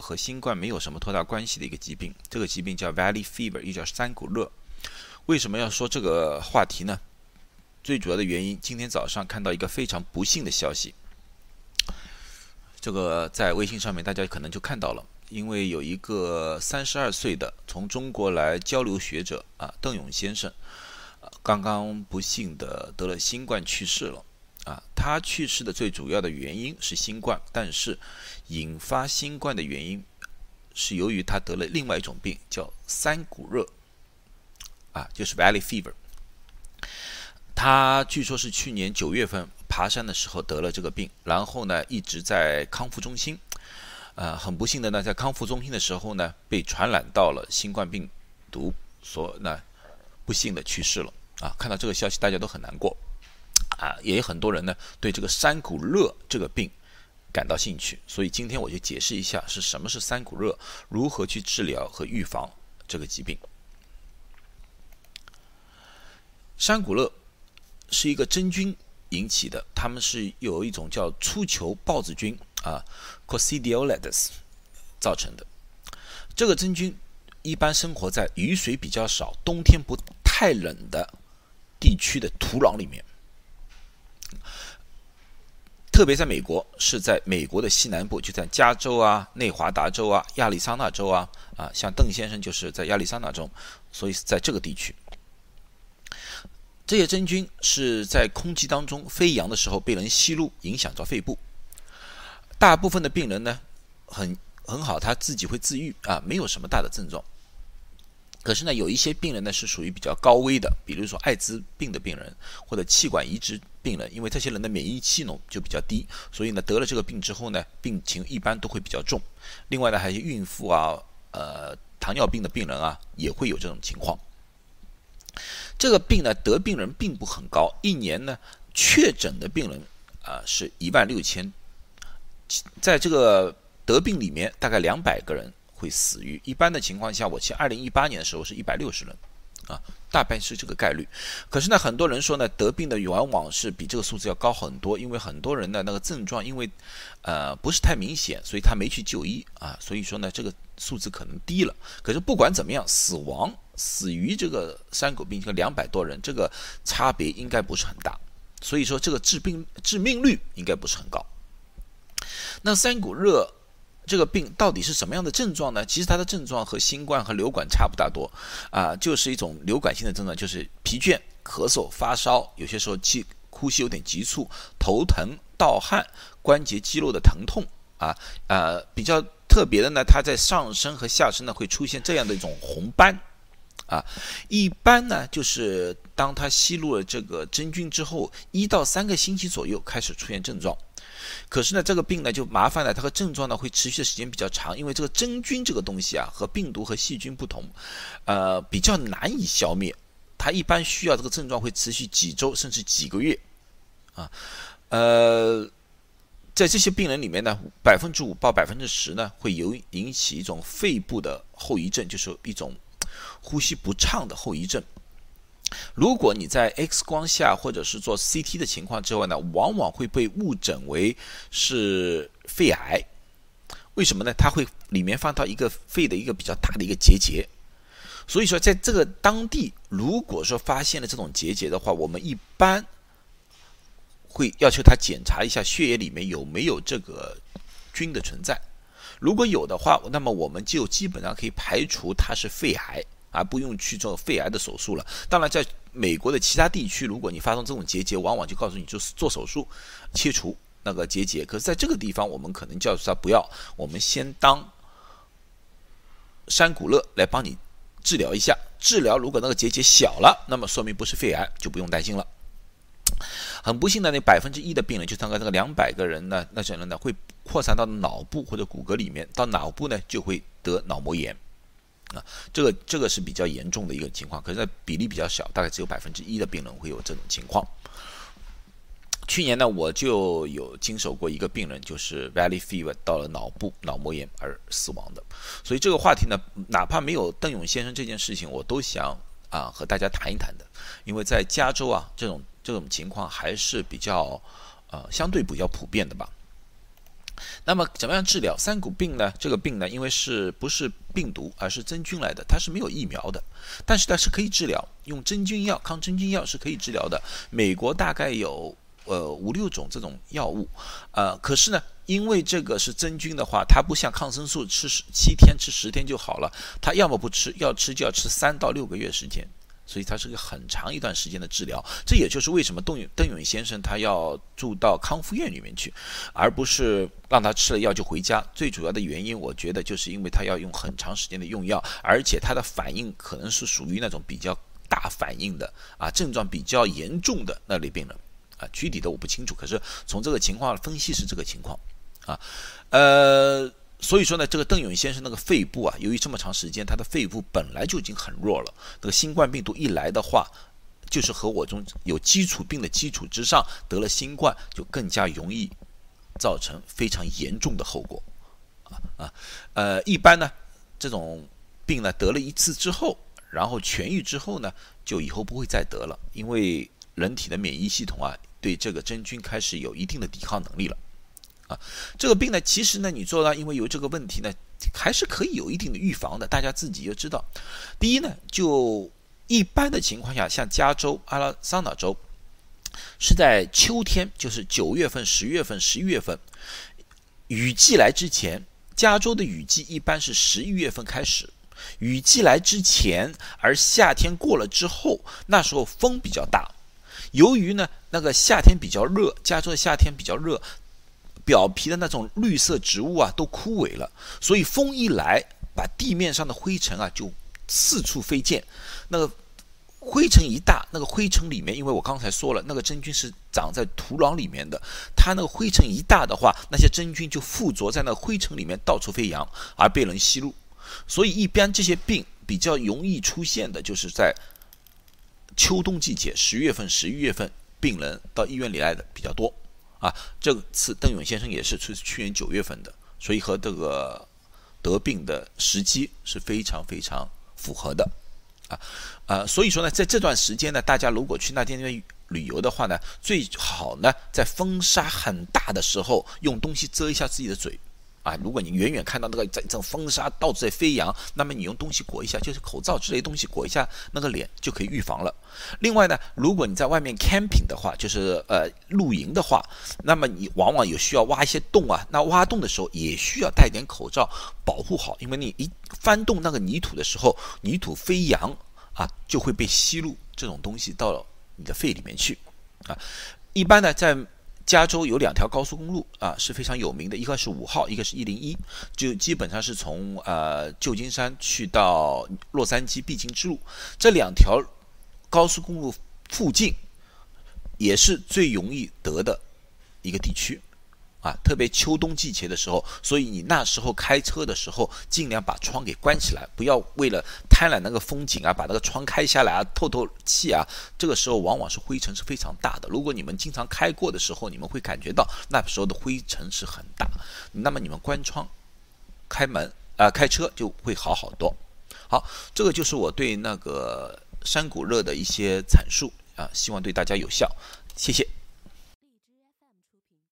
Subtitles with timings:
[0.00, 4.50] 和新冠没有什么多大关系的一个疾病，这个疾病叫 Valley Fever，又叫山谷热。
[5.26, 6.98] 为什么要说这个话题呢？
[7.84, 10.94] 最主要的原因，今天早上看到一个非常不幸的消息，
[12.80, 20.52] 这个在微信上面大家可能就看到了，因为有一个三十二岁的从中国来交流学者啊，邓勇先生，
[21.42, 24.24] 刚刚不幸的得了新冠去世了。
[24.66, 27.98] 啊，他去世的最主要的原因是新冠，但是
[28.48, 30.04] 引发新冠的原因
[30.74, 33.66] 是由于他得了另外一种病，叫三股热，
[34.92, 35.94] 啊，就是 Valley Fever。
[37.54, 43.38] 他据说是去年九月份爬山的时候得了这个病，然后呢一直在康复中心，
[44.14, 48.08] 呃，很不幸的呢，在康复中心的时候呢被传染到了新冠病
[48.50, 49.58] 毒，所那
[50.24, 51.12] 不幸的去世了。
[51.40, 52.94] 啊，看到这个消息大家都很难过。
[53.80, 56.70] 啊，也有很多人呢对这个山谷热这个病
[57.32, 60.58] 感到兴趣，所以今天我就解释一下是什么是山谷热，
[60.90, 62.50] 如何去治疗和预防
[62.86, 63.38] 这个疾病。
[66.58, 67.10] 山谷热
[67.90, 68.76] 是一个真菌
[69.10, 72.84] 引起的，他们是有一种叫粗球孢子菌啊
[73.26, 74.30] c o s i d i o l i d e s
[75.00, 75.46] 造成的。
[76.36, 76.94] 这个真菌
[77.40, 81.14] 一般生活在雨水比较少、冬天不太冷的
[81.80, 83.02] 地区的土壤里面。
[85.92, 93.50] 特别在美国，是在美国的西南部，就在加州啊、内华达州啊、亚利桑那州啊，啊，像邓先生就是在亚利桑那州，
[93.92, 94.94] 所以在这个地区，
[96.86, 101.36] 这些真菌是在空气当中飞扬的时候被人吸入，影响到肺部。
[102.58, 103.60] 大部分的病人呢，
[104.06, 107.22] 很很好，他自己会自愈啊，没有什么大的症状。
[108.42, 112.34] 可是呢，有一些病人呢是属于比较高危的，比如说艾滋病的病人
[112.66, 119.20] 或者气管移植病人，因为这些人的免疫系统就比较低，所以呢得了这个病之后呢，病情一般都会比较重。
[119.68, 120.98] 另外呢，还有孕妇啊，
[121.32, 124.18] 呃，糖尿病的病人啊，也会有这种情况。
[125.78, 128.38] 这个病呢，得病人并不很高，一年呢
[128.72, 129.78] 确诊的病人
[130.22, 131.52] 啊是一万六千，
[132.80, 135.52] 在这个得病里面大概两百个人。
[135.80, 139.16] 会死于一般的情况下，我记二零一八年的时候是一百六十人，
[139.66, 139.80] 啊，
[140.12, 141.08] 大概是这个概率。
[141.48, 146.70] 可是呢，很多人说呢，得病的往往是比这个数字要高很多，因为很多人的那个症状，因为
[147.22, 151.74] 呃不是太明显，所以他没去就医啊，所以说呢，这个数字可能低了。
[152.02, 156.50] 可是不管怎么样，死亡死于这个山口病，这个两百多人，这个
[156.84, 158.20] 差别应该不是很大，
[158.60, 161.24] 所以说这个致病致命率应该不是很高。
[162.60, 163.50] 那三股热。
[164.10, 165.86] 这个病到底是什么样的症状呢？
[165.86, 168.28] 其实它的症状和新冠和流感差不大多，
[168.72, 174.50] 啊，就是一种流感性的症状，就是疲倦、咳嗽、发烧，有些时候气呼吸有点急促、
[174.80, 176.04] 头疼、盗汗、
[176.42, 177.64] 关节肌肉的疼痛，
[177.98, 178.12] 啊，
[178.48, 183.16] 呃，比较特别的呢，它在上身和下身呢会出现这样的一种红斑，
[183.86, 184.04] 啊，
[184.48, 190.76] 一般呢就是当它吸入了这个真菌之后，一到三个星期左右开始出现症状。
[191.48, 197.64] 可是呢，这个病呢就麻烦了，它和症状呢会持续的时间比较长，因为这个真菌这个东西啊和病毒和细菌不同，
[198.24, 199.94] 呃，比较难以消灭，
[200.38, 203.38] 它一般需要这个症状会持续几周甚至几个月，
[204.14, 204.30] 啊，
[204.88, 205.68] 呃，
[206.54, 212.74] 在这些病人里面呢，百分之五到百分之十呢会有引起一种肺部的后遗症，就是一种
[213.40, 214.82] 呼吸不畅的后遗症。
[215.94, 221.16] 如果你在 X 光下或者是做 CT 的情况之外呢，往往会被误诊为
[221.50, 223.00] 是肺癌。
[223.94, 224.32] 为什么呢？
[224.36, 227.48] 它会里面放到一个肺的一个比较大的一个结节。
[228.26, 232.84] 所以说，在这个当地，如果说发现了这种结节的话，我们一般
[234.28, 237.36] 会要求他检查一下血液里面有没有这个
[237.92, 238.58] 菌的存在。
[239.18, 243.02] 如果有的话，那么我们就基本上可以排除它是肺癌。
[243.30, 245.06] 而，不用去做肺癌的手术了。
[245.28, 249.66] 当然，在美国的其他地区，如果你发生这种结节，往往就告诉你就是做手术
[250.12, 251.44] 切除那个结节。
[251.44, 254.68] 可是在这个地方，我们可能叫他不要，我们先当
[256.48, 257.56] 山谷乐来帮你
[258.02, 258.56] 治疗一下。
[258.78, 262.26] 治疗如果那个结节小了，那么说明不是肺癌，就不用担心了。
[263.62, 271.36] 很不幸的，那百分之一的病人，就大概那个两百个人呢，那些人呢会扩散到脑部或者骨骼里面，到脑部呢就会得脑膜炎。
[272.14, 277.66] 啊，这个这个是比较严重的一个情况，可是比例比较小，大概只有百分之一的病人会有这种情况。
[279.28, 285.22] 去年呢，我就有经手过一个病人，就是 Valley Fever 到了脑部脑膜炎而死亡的。
[285.62, 286.36] 所以这个话题呢，
[286.68, 289.16] 哪怕没有邓勇先生这件事情，我都想
[289.48, 290.66] 啊和大家谈一谈的，
[291.04, 294.42] 因为在加州啊，这种这种情况还是比较
[294.90, 296.28] 呃相对比较普遍的吧。
[297.64, 299.32] 那么怎么样治疗三股病呢？
[299.38, 303.42] 这个病呢，因为是不是病毒，而是真菌来的，它是没有疫苗的，
[303.84, 307.20] 但是它是可以治疗，用真菌药、抗真菌药是可以治疗的。
[307.50, 310.68] 美国大概有呃五六种这种药物，
[311.12, 319.46] 呃，可是呢，因为这个是真菌的话，它不像抗生素吃七天吃十天就好了，它要么不吃，要吃就要吃三到六个月时间。
[319.90, 325.92] 所以它是个很长一段时间的治疗，这也就是为什么邓永邓永先生他要住到康复院里面去，
[326.32, 328.40] 而不是让他吃了药就回家。
[328.54, 334.56] 最主要的原因，我觉得就是因为他要用很长时间的用药，而且他的反应可能是属于那种比较
[334.88, 338.16] 大反应的啊，症状比较严重的那类病人
[338.58, 339.76] 啊，具体的我不清楚，可是
[340.06, 341.76] 从这个情况分析是这个情况
[342.26, 342.38] 啊，
[342.90, 343.68] 呃。
[344.00, 348.74] 所以说呢，这个邓永先生那个肺部啊，由于这么长时间，他的肺部本来就已经很弱了。
[349.00, 350.50] 那个新冠病毒一来的话，
[351.08, 355.70] 就是和我中有基础病的基础之上得了新冠，就更加容易
[356.38, 358.22] 造成非常严重的后果。
[358.84, 359.34] 啊啊，
[359.74, 360.50] 呃，一般呢，
[360.98, 361.46] 这种
[361.84, 363.18] 病呢得了一次之后，
[363.50, 364.72] 然后痊愈之后呢，
[365.04, 370.96] 就以后不会再得了，因为人体的免疫系统啊，对这个真菌开始有一定的抵抗能力了。
[371.70, 371.78] 啊，
[372.18, 374.52] 这个病呢，其实呢，你做到，因为有这个问题呢，
[374.92, 376.44] 还是可以有一定的预防的。
[376.44, 377.44] 大家自己就知道，
[378.00, 379.08] 第一呢，就
[379.46, 382.16] 一般的情况下，像加州、阿拉桑那州，
[383.20, 386.36] 是在秋天，就是九月份、十月份、十一月份，
[387.46, 388.66] 雨季来之前，
[388.96, 391.48] 加州的雨季一般是十一月份开始，
[392.00, 396.68] 雨季来之前，而夏天过了之后，那时候风比较大，
[397.30, 400.60] 由于呢，那个夏天比较热，加州的夏天比较热。
[401.50, 404.08] 表皮的那种绿色植物啊，都枯萎了，
[404.40, 405.44] 所以风一来，
[405.74, 407.32] 把地面上的灰尘啊就
[407.66, 408.62] 四处飞溅。
[409.08, 409.28] 那个
[409.98, 414.80] 灰尘一大，那个灰尘里面，因为我刚才说了，那个真菌是长在土壤里面的，
[415.16, 419.44] 它那个灰尘一大的话，那些真菌就附着在那个灰尘里面到处飞扬，
[419.74, 420.54] 而被人吸入。
[421.08, 424.32] 所以一般这些病比较容易出现的就是在
[425.56, 427.50] 秋冬季节，十月份、十一月份，
[427.80, 429.52] 病人到医院里来的比较多。
[430.00, 434.26] 啊，这次邓勇先生也是去去年九月份的，所以和这个
[434.82, 438.10] 得病的时机是非常非常符合的，
[438.68, 438.80] 啊
[439.26, 447.78] 啊，所以说呢，在这段时间呢，大家如果去那边旅游的话呢，最好呢在风沙很大的时候用东西遮一下自己的嘴。
[448.22, 455.34] 啊，如果你远远看到那个在这种风沙到处在飞扬，那么你用东西裹一下，就是口罩之类东西裹一下那个脸就可以预防了。
[455.78, 459.64] 另外呢，如果你在外面 camping 的话，就是呃露营的话，
[460.04, 464.28] 那么你往往有需要挖一些洞啊，那挖洞的时候也需要戴点口罩
[464.64, 468.54] 保护好，因为你一翻动那个泥土的时候，泥土飞扬
[468.92, 471.24] 啊就会被吸入这种东西到
[471.56, 472.38] 你的肺里面去
[472.86, 472.98] 啊。
[473.54, 474.16] 一般呢，在
[474.70, 478.56] 加州有两条高速公路啊是非常有名的，一个是五号，一个是一零一，
[478.94, 483.58] 就基本上是从呃旧金山去到洛杉矶必经之路。
[483.98, 484.62] 这两条
[485.28, 485.92] 高速公路
[486.28, 486.72] 附近
[487.78, 489.40] 也是最容易得的
[490.02, 490.60] 一个地区。
[491.20, 500.66] 啊，特别秋冬季节的时候，所以你那时候开车的时候，尽量把窗给关起来，不要为了贪婪那个风景啊，把那个窗开下来啊，透透气啊。
[500.96, 502.88] 这个时候往往是灰尘是非常大的。
[502.88, 507.06] 如果你们经常开过的时候，你们会感觉到那时候的灰尘是很大。
[507.52, 508.48] 那么你们关窗、
[509.28, 511.54] 开门啊，开车就会好好多。
[512.08, 517.46] 好，这个就是我对那个山谷热的一些阐述啊，希望对大家有效，
[517.94, 518.26] 谢谢。